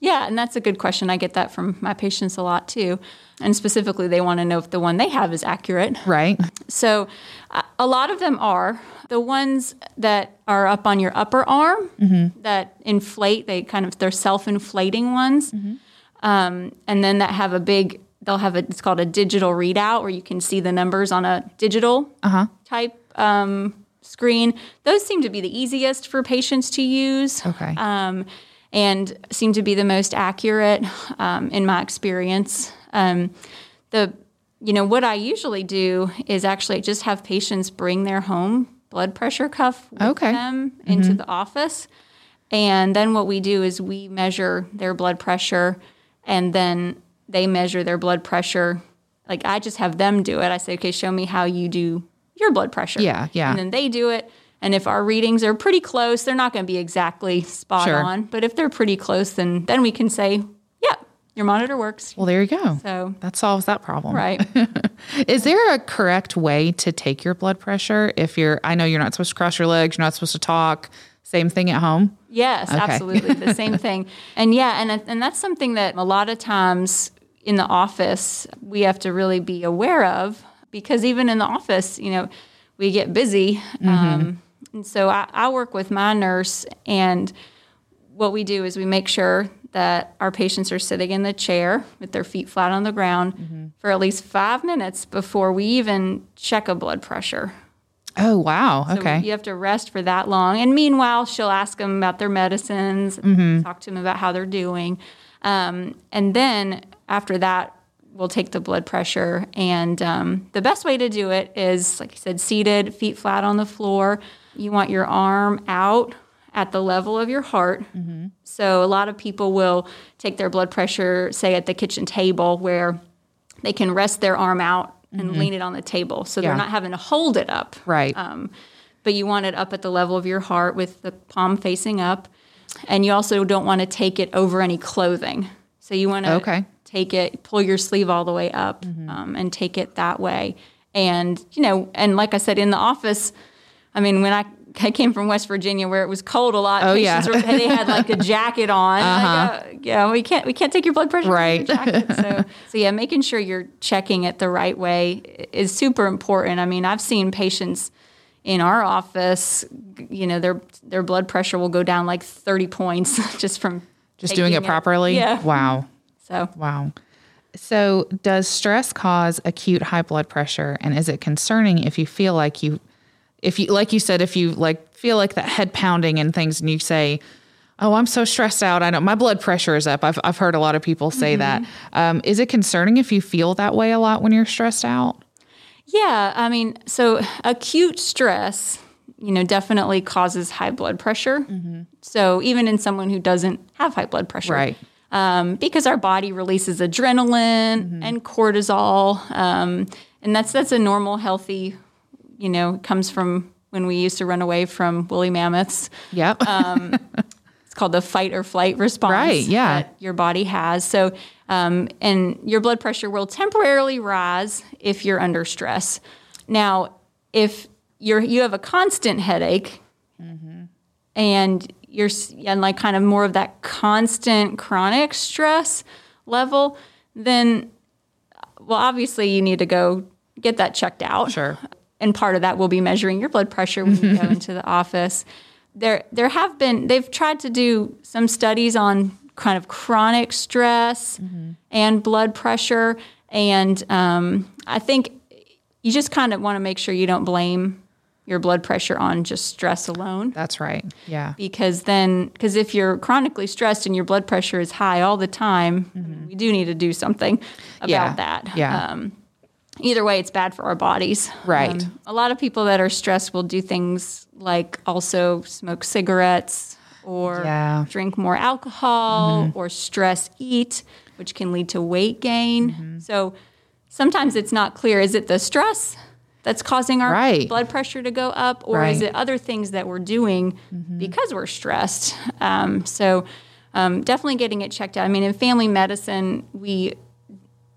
[0.00, 1.10] Yeah, and that's a good question.
[1.10, 2.98] I get that from my patients a lot too.
[3.40, 5.96] And specifically, they want to know if the one they have is accurate.
[6.06, 6.40] Right.
[6.68, 7.08] So,
[7.50, 8.80] uh, a lot of them are.
[9.08, 11.90] The ones that are up on your upper arm
[12.42, 15.52] that inflate, they kind of, they're self inflating ones.
[16.22, 20.00] Um, and then that have a big, they'll have a, it's called a digital readout
[20.02, 22.08] where you can see the numbers on a digital
[22.64, 24.54] type um, screen.
[24.84, 27.74] Those seem to be the easiest for patients to use Okay.
[27.76, 28.26] um,
[28.72, 30.84] and seem to be the most accurate
[31.18, 32.72] um, in my experience.
[32.92, 33.30] Um,
[33.90, 34.12] the
[34.62, 39.14] you know what I usually do is actually just have patients bring their home blood
[39.14, 40.32] pressure cuff with Okay.
[40.32, 41.88] them into the office,
[42.50, 45.78] and then what we do is we measure their blood pressure,
[46.24, 47.00] and then
[47.30, 48.82] they measure their blood pressure.
[49.28, 50.50] Like I just have them do it.
[50.50, 52.02] I say, okay, show me how you do
[52.34, 53.00] your blood pressure.
[53.00, 53.50] Yeah, yeah.
[53.50, 54.30] And then they do it.
[54.62, 58.02] And if our readings are pretty close, they're not going to be exactly spot Sure.
[58.02, 58.24] on.
[58.24, 60.42] But if they're pretty close, then then we can say,
[60.82, 60.94] yeah,
[61.34, 62.14] your monitor works.
[62.16, 62.78] Well, there you go.
[62.82, 64.14] So that solves that problem.
[64.14, 64.44] right.
[65.28, 68.12] Is there a correct way to take your blood pressure?
[68.16, 70.38] If you're, I know you're not supposed to cross your legs, you're not supposed to
[70.38, 70.90] talk.
[71.22, 72.18] Same thing at home.
[72.28, 73.34] Yes, absolutely.
[73.34, 74.06] The same thing.
[74.36, 77.12] And yeah, and and that's something that a lot of times
[77.44, 81.98] in the office we have to really be aware of because even in the office,
[81.98, 82.28] you know,
[82.76, 83.60] we get busy.
[83.86, 84.40] Um,
[84.72, 87.32] and so I, I work with my nurse, and
[88.14, 91.84] what we do is we make sure that our patients are sitting in the chair
[91.98, 96.26] with their feet flat on the ground for at least five minutes before we even
[96.36, 97.52] check a blood pressure.
[98.16, 98.84] Oh, wow.
[98.88, 99.20] So Okay.
[99.20, 100.58] you have to rest for that long.
[100.60, 103.62] And meanwhile, she'll ask them about their medicines, Mm-hmm.
[103.62, 104.98] talk to them about how they're doing.
[105.42, 107.76] Um, and then after that,
[108.12, 109.44] we'll take the blood pressure.
[109.54, 113.44] And um, the best way to do it is, like I said, seated, feet flat
[113.44, 114.20] on the floor.
[114.56, 116.14] You want your arm out
[116.54, 117.84] at the level of your heart.
[117.96, 118.26] Mm-hmm.
[118.42, 119.86] So a lot of people will
[120.18, 122.98] take their blood pressure, say, at the kitchen table where
[123.62, 126.24] they can rest their arm out and lean it on the table.
[126.24, 126.44] So Mm-hmm.
[126.44, 126.50] Yeah.
[126.50, 128.16] they're not having to hold it up right.
[128.16, 128.50] um,
[129.02, 132.00] but you want it up at the level of your heart with the palm facing
[132.00, 132.28] up.
[132.86, 135.48] And you also don't want to take it over any clothing.
[135.80, 136.64] So you want to Okay.
[136.90, 140.56] Take it, pull your sleeve all the way up um, and take it that way.
[140.94, 143.32] And, you know, and like I said, in the office,
[143.94, 144.44] I mean, when I,
[144.80, 147.20] I came from West Virginia where it was cold a lot, Oh, yeah.
[147.20, 149.00] patients were, they had like a jacket on.
[149.00, 151.30] Like, uh, yeah, we can't we can't take your blood pressure.
[151.30, 151.64] Right.
[151.66, 152.06] Jacket.
[152.16, 155.22] So, so yeah, making sure you're checking it the right way
[155.52, 156.58] is super important.
[156.60, 157.90] I mean, I've seen patients
[158.42, 159.64] in our office,
[160.08, 163.82] you know, their their blood pressure will go down like 30 points just from
[164.18, 165.14] Just doing it properly.
[165.16, 165.40] Yeah.
[165.42, 165.86] Wow.
[166.30, 166.92] So Wow.
[167.56, 170.78] So, does stress cause acute high blood pressure?
[170.80, 172.78] And is it concerning if you feel like you,
[173.42, 176.60] if you, like you said, if you like feel like that head pounding and things
[176.60, 177.18] and you say,
[177.80, 178.82] Oh, I'm so stressed out.
[178.82, 180.04] I know my blood pressure is up.
[180.04, 181.64] I've, I've heard a lot of people say that.
[181.94, 185.24] Um, is it concerning if you feel that way a lot when you're stressed out?
[185.86, 188.78] Yeah, I mean, so acute stress,
[189.18, 191.46] you know, definitely causes high blood pressure.
[192.02, 194.76] So even in someone who doesn't have high blood pressure, Right.
[195.12, 199.86] Um, because our body releases adrenaline and cortisol, um,
[200.22, 201.76] and that's that's a normal, healthy,
[202.38, 205.90] you know, comes from when we used to run away from woolly mammoths.
[206.12, 206.42] Yep.
[207.70, 209.12] It's called the fight or flight response.
[209.12, 209.82] Right, yeah.
[209.82, 210.84] That your body has.
[210.84, 211.12] So,
[211.48, 216.00] um, and your blood pressure will temporarily rise if you're under stress.
[216.48, 216.96] Now,
[217.32, 217.68] if
[218.00, 219.80] you're you have a constant headache,
[221.14, 222.08] and you're
[222.46, 225.84] and like kind of more of that constant chronic stress
[226.26, 226.76] level,
[227.14, 227.70] then
[228.60, 230.04] well, obviously you need to go
[230.40, 231.58] get that checked out Sure.
[231.98, 234.64] and part of that will be measuring your blood pressure when you go into the
[234.66, 235.24] office.
[235.74, 241.18] There, there have been they've tried to do some studies on kind of chronic stress
[241.70, 242.96] and blood pressure,
[243.30, 245.10] and um, I think
[245.82, 247.82] you just kind of want to make sure you don't blame
[248.26, 250.84] your blood pressure on just stress alone That's right.
[251.06, 251.34] Yeah.
[251.36, 255.26] because then because if you're chronically stressed and your blood pressure is high all the
[255.26, 255.90] time
[256.28, 257.40] we do need to do something
[257.80, 258.14] about Yeah.
[258.14, 258.86] that Yeah.
[258.92, 259.12] um,
[259.80, 261.82] either way it's bad for our bodies Right.
[261.82, 266.76] Um, a lot of people that are stressed will do things like also smoke cigarettes
[267.02, 267.80] or Yeah.
[267.80, 267.90] Mm-hmm.
[267.90, 270.82] drink more alcohol or stress eat
[271.16, 272.98] which can lead to weight gain Mm-hmm.
[273.00, 273.34] so
[273.88, 275.96] sometimes it's not clear is it the stress
[276.42, 277.48] that's causing our Right.
[277.48, 278.96] blood pressure to go up or is Right.
[278.96, 279.04] Mm-hmm.
[279.06, 280.58] it other things that we're doing
[280.98, 283.24] because we're stressed um, so
[283.74, 286.94] um, definitely getting it checked out i mean in family medicine we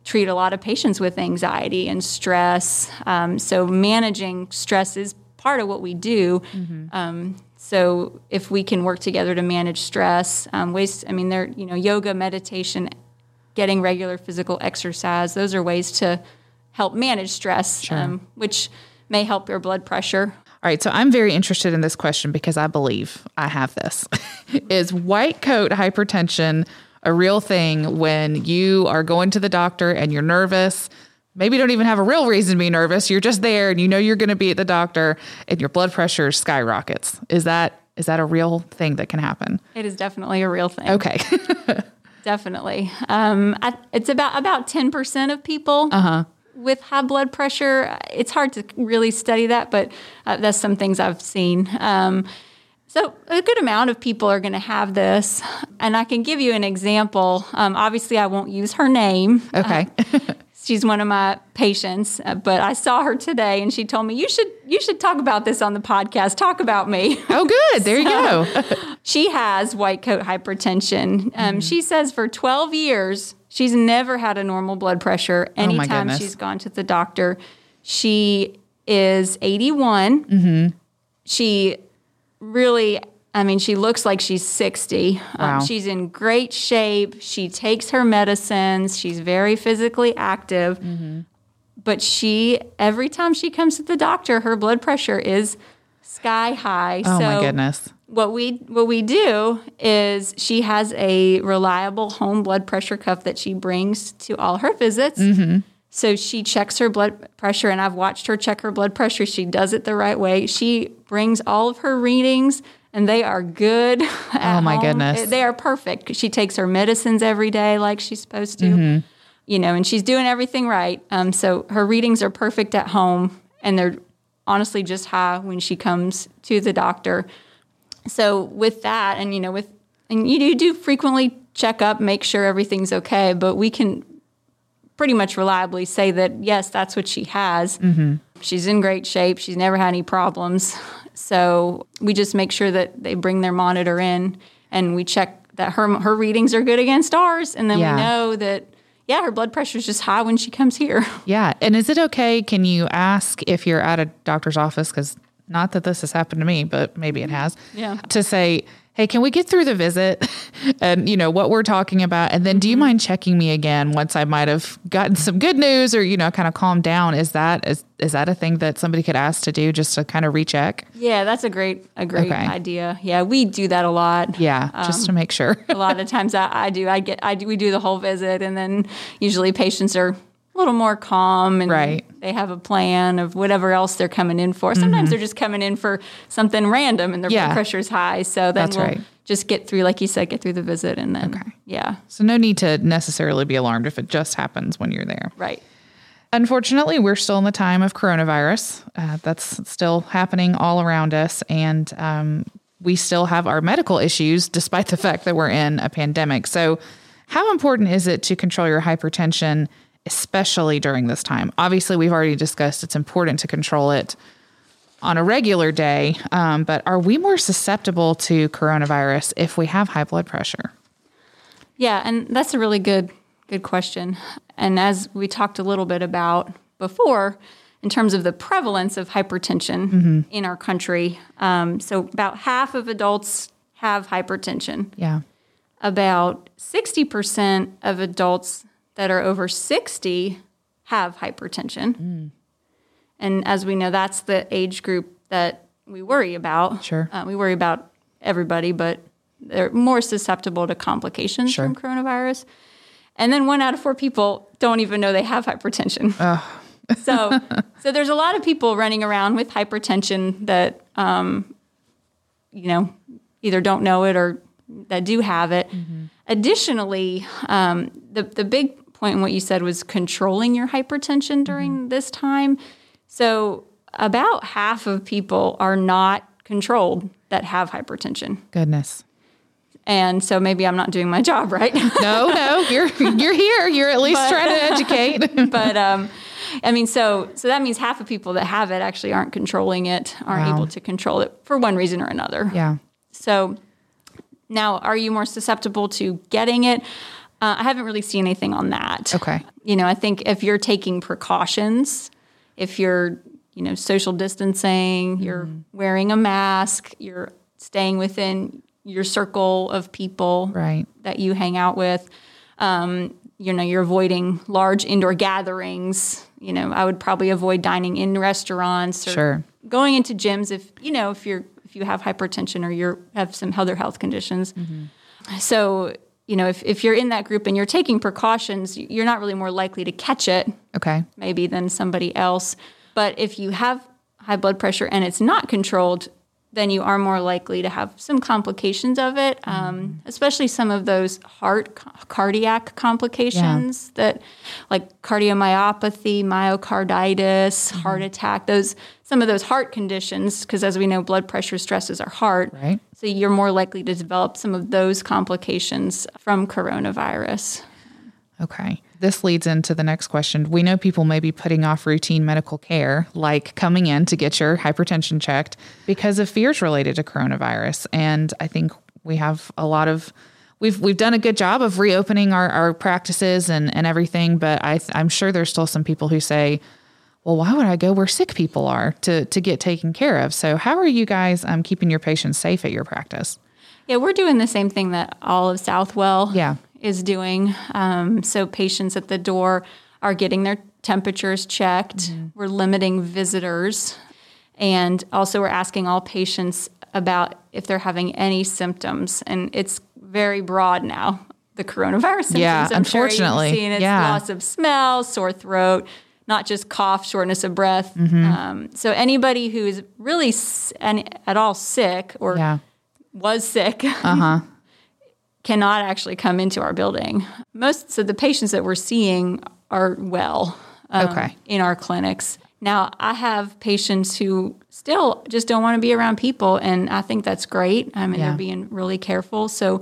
[0.04, 5.60] treat a lot of patients with anxiety and stress um, so managing stress is part
[5.60, 6.41] of what we do
[6.91, 11.47] um, so if we can work together to manage stress um, ways i mean there
[11.56, 12.89] you know yoga meditation
[13.56, 16.19] getting regular physical exercise those are ways to
[16.74, 18.70] help manage stress um, which
[19.10, 20.34] may help your blood pressure
[20.64, 24.08] All right, so I'm very interested in this question because I believe I have this.
[24.70, 26.66] Is white coat hypertension
[27.04, 30.90] a real thing when you are going to the doctor and you're nervous?
[31.36, 33.10] Maybe you don't even have a real reason to be nervous.
[33.10, 35.18] You're just there and you know you're going to be at the doctor
[35.50, 37.20] and your blood pressure skyrockets.
[37.28, 39.60] Is that is that a real thing that can happen?
[39.76, 41.18] it is definitely a real thing Okay.
[42.24, 42.90] Definitely.
[43.10, 45.90] Um, I, it's about about ten percent of people
[46.56, 47.98] with high blood pressure.
[48.12, 49.92] It's hard to really study that, but
[50.26, 51.70] uh, that's some things I've seen.
[51.80, 52.26] Um,
[52.88, 55.42] so a good amount of people are going to have this,
[55.80, 57.46] and I can give you an example.
[57.54, 59.42] Um, obviously, I won't use her name.
[59.54, 59.88] okay.
[60.63, 64.13] She's one of my patients, uh, but I saw her today, and she told me
[64.15, 66.36] you should you should talk about this on the podcast.
[66.38, 67.17] Talk about me.
[67.30, 67.84] oh good.
[67.84, 68.63] There you go.
[69.06, 71.32] She has white coat hypertension.
[71.36, 76.19] Um, She says for 12 years, she's never had a normal blood pressure anytime goodness.
[76.19, 77.38] she's gone to the doctor.
[77.82, 80.73] She is 81.
[81.26, 81.78] She
[82.39, 82.99] really,
[83.34, 85.19] I mean, she looks like she's 60.
[85.39, 85.58] Wow.
[85.60, 87.15] Um, she's in great shape.
[87.19, 88.98] She takes her medicines.
[88.98, 90.80] She's very physically active.
[91.84, 95.58] But she, every time she comes to the doctor, her blood pressure is
[96.02, 97.02] sky high.
[97.06, 97.89] Oh my goodness.
[98.06, 103.38] what we what we do is she has a reliable home blood pressure cuff that
[103.39, 105.19] she brings to all her visits.
[105.89, 109.26] So she checks her blood pressure, and I've watched her check her blood pressure.
[109.26, 110.46] She does it the right way.
[110.48, 112.62] She brings all of her readings,
[112.93, 114.01] and they are good.
[114.45, 115.29] Oh, my goodness.
[115.29, 116.15] they are perfect.
[116.15, 119.01] She takes her medicines every day like she's supposed to.
[119.45, 121.01] You know, and she's doing everything right.
[121.12, 123.95] Um, so her readings are perfect at home, and they're
[124.47, 127.25] honestly just high when she comes to the doctor.
[128.08, 129.69] So with that, and you know, with
[130.10, 134.03] and you do, do frequently check up, make sure everything's okay, but we can
[134.97, 137.79] pretty much reliably say that yes, that's what she has.
[138.41, 139.38] She's in great shape.
[139.39, 140.75] She's never had any problems.
[141.13, 144.38] So we just make sure that they bring their monitor in,
[144.71, 147.95] and we check that her her readings are good against ours, and then Yeah.
[147.95, 148.65] we know that
[149.08, 151.06] yeah, her blood pressure is just high when she comes here.
[151.26, 151.54] Yeah.
[151.62, 152.41] And is it okay?
[152.41, 154.89] Can you ask if you're at a doctor's office?
[154.91, 155.17] Because
[155.49, 157.58] not that this has happened to me, but maybe it has.
[157.73, 157.97] Yeah.
[158.10, 160.27] To say, hey, can we get through the visit
[160.82, 162.32] and, you know, what we're talking about?
[162.32, 162.82] And then do you mm-hmm.
[162.82, 166.29] mind checking me again once I might have gotten some good news or, you know,
[166.29, 167.15] kind of calmed down?
[167.15, 170.04] Is that, is, is that a thing that somebody could ask to do just to
[170.06, 170.85] kind of recheck?
[170.94, 172.35] Yeah, that's a great a great Okay.
[172.35, 173.00] idea.
[173.02, 174.39] Yeah, we do that a lot.
[174.39, 174.69] Yeah.
[174.85, 175.58] just to um, make sure.
[175.69, 176.87] a lot of times I, I do.
[176.87, 177.19] I get.
[177.23, 177.48] I do.
[177.48, 178.85] We do the whole visit, and then
[179.19, 180.15] usually patients are
[180.54, 182.06] a little more calm and Right.
[182.21, 184.75] they have a plan of whatever else they're coming in for.
[184.75, 185.99] Sometimes they're just coming in for
[186.29, 187.35] something random, and their Mm-hmm.
[187.35, 187.45] Yeah.
[187.47, 188.21] blood pressure's high.
[188.21, 189.01] So then That's we'll right.
[189.25, 191.51] just get through, like you said, get through the visit, and then Okay.
[191.65, 195.31] yeah, so no need to necessarily be alarmed if it just happens when you're there.
[195.37, 195.62] right.
[196.31, 198.81] Unfortunately, we're still in the time of coronavirus.
[198.95, 201.43] Uh, that's still happening all around us.
[201.47, 202.45] And um,
[202.81, 206.47] we still have our medical issues, despite the fact that we're in a pandemic.
[206.47, 206.79] So,
[207.27, 209.67] How important is it to control your hypertension,
[210.06, 211.51] especially during this time?
[211.58, 214.15] Obviously, we've already discussed it's important to control it
[215.01, 219.89] on a regular day, um, but are we more susceptible to coronavirus if we have
[219.89, 220.71] high blood pressure?
[221.75, 223.12] Yeah, and that's a really good
[223.47, 224.17] good question.
[224.58, 227.37] And as we talked a little bit about before,
[227.81, 230.21] in terms of the prevalence of hypertension mm-hmm.
[230.31, 234.91] in our country, um, so about half of adults have hypertension.
[234.95, 235.21] Yeah.
[235.81, 238.65] About sixty percent of adults
[238.96, 240.39] that are over sixty
[240.83, 241.96] have hypertension.
[241.96, 242.31] Mm.
[243.19, 246.83] And as we know, that's the age group that we worry about.
[246.83, 247.10] Sure.
[247.12, 247.91] Uh, we worry about
[248.21, 249.00] everybody, but
[249.39, 251.65] they're more susceptible to complications sure.
[251.65, 252.46] from coronavirus.
[253.15, 256.13] And then one out of four people don't even know they have hypertension.
[257.04, 257.39] so,
[257.81, 261.54] so there's a lot of people running around with hypertension that, um,
[262.52, 262.94] you know,
[263.41, 264.41] either don't know it or
[264.87, 265.69] that do have it.
[265.69, 266.06] Mm-hmm.
[266.27, 271.73] Additionally, um, the the big point in what you said was controlling your hypertension during
[271.73, 271.87] mm-hmm.
[271.89, 272.58] this time.
[273.08, 278.37] So, about half of people are not controlled that have hypertension.
[278.51, 279.04] Goodness.
[279.85, 281.73] And so maybe I'm not doing my job right.
[282.01, 283.67] no, no, you're you're here.
[283.67, 285.49] You're at least but, trying to educate.
[285.51, 286.10] but um,
[286.63, 289.85] I mean, so so that means half of people that have it actually aren't controlling
[289.85, 290.56] it, aren't wow.
[290.56, 292.49] able to control it for one reason or another.
[292.54, 292.77] Yeah.
[293.12, 293.58] So
[294.47, 296.81] now, are you more susceptible to getting it?
[297.44, 299.13] Uh, I haven't really seen anything on that.
[299.13, 299.44] Okay.
[299.65, 302.10] You know, I think if you're taking precautions,
[302.56, 303.21] if you're
[303.54, 305.23] you know social distancing, mm.
[305.25, 310.85] you're wearing a mask, you're staying within your circle of people right.
[311.02, 312.10] that you hang out with.
[312.60, 316.25] Um, you know, you're avoiding large indoor gatherings.
[316.39, 319.44] You know, I would probably avoid dining in restaurants or sure.
[319.67, 323.35] going into gyms if you know if you're if you have hypertension or you have
[323.35, 324.54] some other health conditions.
[324.54, 324.85] Mm-hmm.
[325.39, 325.94] So
[326.28, 329.34] you know, if, if you're in that group and you're taking precautions, you're not really
[329.34, 330.52] more likely to catch it.
[330.76, 331.04] Okay.
[331.17, 332.56] Maybe than somebody else.
[332.96, 333.86] But if you have
[334.17, 336.08] high blood pressure and it's not controlled,
[336.54, 339.91] then you are more likely to have some complications of it, um, mm-hmm.
[340.06, 341.75] especially some of those heart
[342.08, 344.04] cardiac complications yeah.
[344.04, 344.21] that,
[344.69, 347.79] like cardiomyopathy, myocarditis, mm-hmm.
[347.79, 348.45] heart attack.
[348.45, 352.54] Those some of those heart conditions, because as we know, blood pressure stresses our heart.
[352.54, 352.79] Right.
[352.95, 357.63] So you're more likely to develop some of those complications from coronavirus.
[358.39, 358.81] Okay.
[359.04, 360.49] This leads into the next question.
[360.49, 364.39] We know people may be putting off routine medical care, like coming in to get
[364.39, 367.85] your hypertension checked, because of fears related to coronavirus.
[367.91, 368.71] And I think
[369.04, 370.13] we have a lot of
[370.62, 374.63] we've we've done a good job of reopening our, our practices and, and everything, but
[374.63, 376.62] I I'm sure there's still some people who say,
[377.25, 380.33] well, why would I go where sick people are to to get taken care of?
[380.33, 383.37] So how are you guys um, keeping your patients safe at your practice?
[383.85, 387.56] Yeah, we're doing the same thing that all of Southwell yeah is doing.
[387.73, 389.63] Um, so patients at the door
[390.04, 391.98] are getting their temperatures checked.
[392.12, 392.27] Mm-hmm.
[392.36, 393.98] We're limiting visitors.
[394.56, 399.23] And also, we're asking all patients about if they're having any symptoms.
[399.25, 401.25] And it's very broad now,
[401.56, 402.40] the coronavirus symptoms.
[402.40, 403.56] Yeah, I'm unfortunately.
[403.56, 404.12] Sure it's yeah.
[404.12, 405.88] loss of smell, sore throat,
[406.27, 407.96] not just cough, shortness of breath.
[407.96, 408.25] Mm-hmm.
[408.25, 412.60] Um, so, anybody who is really s- at all sick or yeah.
[413.13, 413.84] was sick.
[414.04, 414.42] Uh-huh.
[415.44, 417.25] Cannot actually come into our building.
[417.54, 420.58] Most so the patients that we're seeing are well
[420.89, 421.37] um, okay.
[421.46, 422.37] in our clinics.
[422.62, 427.02] Now, I have patients who still just don't want to be around people, and I
[427.02, 427.91] think that's great.
[427.94, 428.29] I mean, yeah.
[428.29, 429.50] they're being really careful.
[429.50, 429.81] So,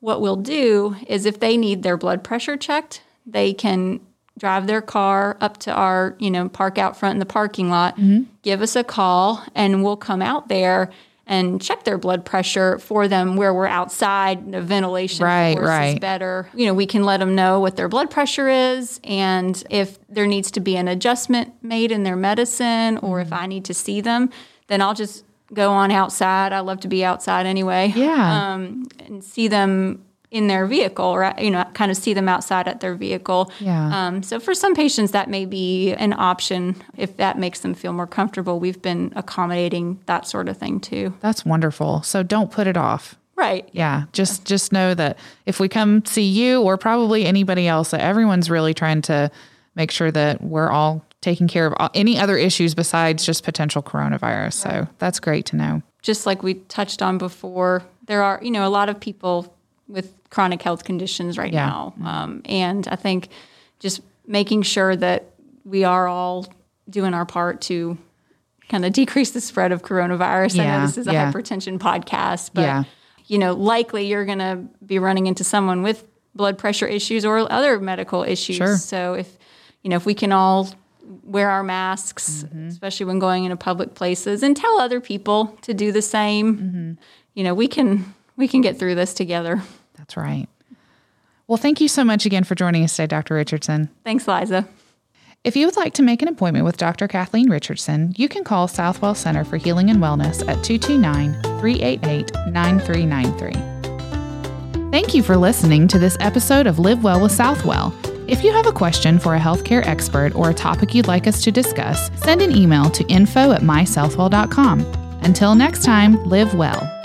[0.00, 4.00] what we'll do is if they need their blood pressure checked, they can
[4.38, 7.96] drive their car up to our, you know, park out front in the parking lot,
[7.96, 8.22] mm-hmm.
[8.42, 10.90] give us a call, and we'll come out there
[11.26, 14.50] and check their blood pressure for them where we're outside.
[14.52, 15.94] The ventilation right, right.
[15.94, 16.48] is better.
[16.54, 20.26] You know, we can let them know what their blood pressure is and if there
[20.26, 24.00] needs to be an adjustment made in their medicine or if I need to see
[24.00, 24.30] them,
[24.66, 26.52] then I'll just go on outside.
[26.52, 27.92] I love to be outside anyway.
[27.94, 28.52] Yeah.
[28.52, 31.38] Um, and see them in their vehicle right?
[31.38, 33.52] you know kind of see them outside at their vehicle.
[33.60, 34.06] Yeah.
[34.08, 37.92] Um, so for some patients that may be an option if that makes them feel
[37.92, 38.58] more comfortable.
[38.58, 41.14] We've been accommodating that sort of thing too.
[41.20, 42.02] That's wonderful.
[42.02, 43.14] So don't put it off.
[43.36, 43.68] Right.
[43.72, 44.04] Yeah.
[44.12, 48.50] Just just know that if we come see you or probably anybody else that everyone's
[48.50, 49.30] really trying to
[49.74, 54.64] make sure that we're all taking care of any other issues besides just potential coronavirus.
[54.64, 54.84] Right.
[54.84, 55.82] so that's great to know.
[56.00, 59.51] Just like we touched on before there are you know a lot of people
[59.92, 61.66] with chronic health conditions right yeah.
[61.66, 61.94] now.
[62.04, 63.28] Um, and I think
[63.78, 65.26] just making sure that
[65.64, 66.46] we are all
[66.88, 67.96] doing our part to
[68.68, 70.56] kind of decrease the spread of coronavirus.
[70.56, 70.62] Yeah.
[70.62, 71.30] I know this is a yeah.
[71.30, 72.86] hypertension podcast, but
[73.26, 77.38] you know, likely you're going to be running into someone with blood pressure issues or
[77.52, 78.56] other medical issues.
[78.56, 78.76] Sure.
[78.76, 79.36] So if
[79.82, 80.68] you know if we can all
[81.24, 82.68] wear our masks, Mm-hmm.
[82.68, 86.92] especially when going into public places, and tell other people to do the same, Mm-hmm.
[87.34, 89.60] you know, we can we can get through this together.
[90.02, 90.48] That's right.
[91.46, 93.34] Well, thank you so much again for joining us today, Dr.
[93.34, 93.88] Richardson.
[94.04, 94.66] Thanks, Liza.
[95.44, 97.06] If you would like to make an appointment with Dr.
[97.06, 104.90] Kathleen Richardson, you can call Southwell Center for Healing and Wellness at 229 388 9393.
[104.90, 107.94] Thank you for listening to this episode of Live Well with Southwell.
[108.26, 111.44] If you have a question for a healthcare expert or a topic you'd like us
[111.44, 114.80] to discuss, send an email to info at mysouthwell.com.
[115.22, 117.01] Until next time, live well.